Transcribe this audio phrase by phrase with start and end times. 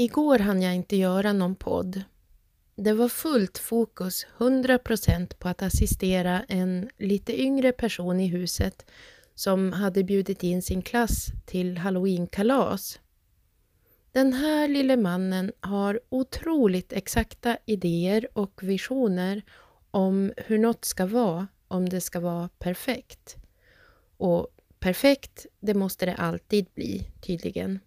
[0.00, 2.02] Igår hann jag inte göra någon podd.
[2.76, 8.86] Det var fullt fokus, 100% på att assistera en lite yngre person i huset
[9.34, 13.00] som hade bjudit in sin klass till halloweenkalas.
[14.12, 19.42] Den här lille mannen har otroligt exakta idéer och visioner
[19.90, 23.36] om hur något ska vara om det ska vara perfekt.
[24.16, 24.48] Och
[24.80, 27.80] perfekt, det måste det alltid bli, tydligen.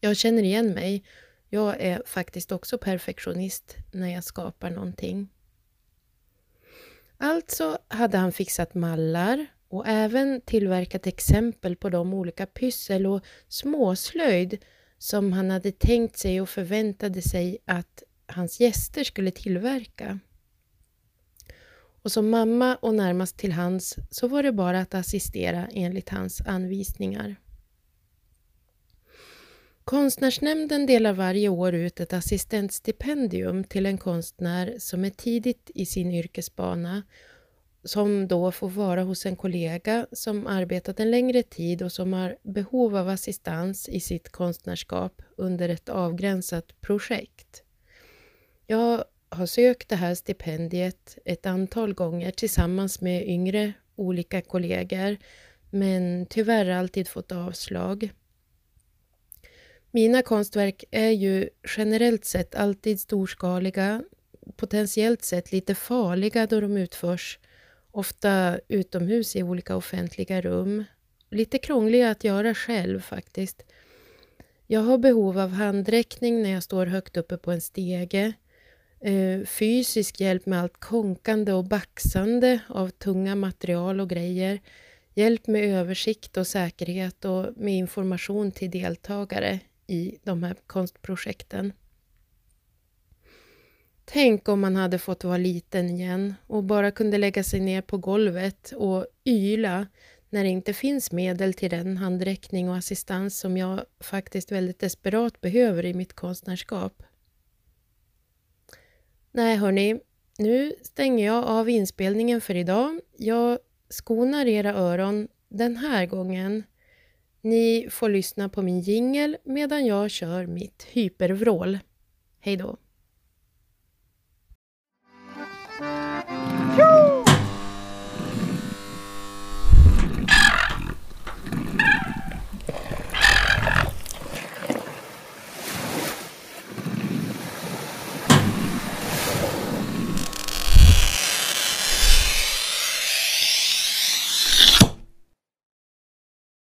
[0.00, 1.04] Jag känner igen mig.
[1.48, 5.28] Jag är faktiskt också perfektionist när jag skapar någonting.
[7.16, 14.64] Alltså hade han fixat mallar och även tillverkat exempel på de olika pyssel och småslöjd
[14.98, 20.18] som han hade tänkt sig och förväntade sig att hans gäster skulle tillverka.
[22.02, 26.40] Och som mamma och närmast till hans så var det bara att assistera enligt hans
[26.40, 27.36] anvisningar.
[29.90, 36.12] Konstnärsnämnden delar varje år ut ett assistentstipendium till en konstnär som är tidigt i sin
[36.12, 37.02] yrkesbana
[37.84, 42.36] som då får vara hos en kollega som arbetat en längre tid och som har
[42.42, 47.62] behov av assistans i sitt konstnärskap under ett avgränsat projekt.
[48.66, 55.16] Jag har sökt det här stipendiet ett antal gånger tillsammans med yngre olika kollegor
[55.70, 58.10] men tyvärr alltid fått avslag.
[59.92, 64.02] Mina konstverk är ju generellt sett alltid storskaliga,
[64.56, 67.38] potentiellt sett lite farliga då de utförs,
[67.90, 70.84] ofta utomhus i olika offentliga rum.
[71.30, 73.62] Lite krångliga att göra själv faktiskt.
[74.66, 78.32] Jag har behov av handräckning när jag står högt uppe på en stege,
[79.00, 84.60] eh, fysisk hjälp med allt konkande och baxande av tunga material och grejer,
[85.14, 91.72] hjälp med översikt och säkerhet och med information till deltagare i de här konstprojekten.
[94.04, 97.98] Tänk om man hade fått vara liten igen och bara kunde lägga sig ner på
[97.98, 99.86] golvet och yla
[100.30, 105.40] när det inte finns medel till den handräckning och assistans som jag faktiskt väldigt desperat
[105.40, 107.02] behöver i mitt konstnärskap.
[109.32, 110.00] Nej hörni,
[110.38, 113.00] nu stänger jag av inspelningen för idag.
[113.16, 113.58] Jag
[113.88, 116.64] skonar era öron den här gången
[117.40, 121.78] ni får lyssna på min jingel medan jag kör mitt hypervrål.
[122.40, 122.76] Hej då!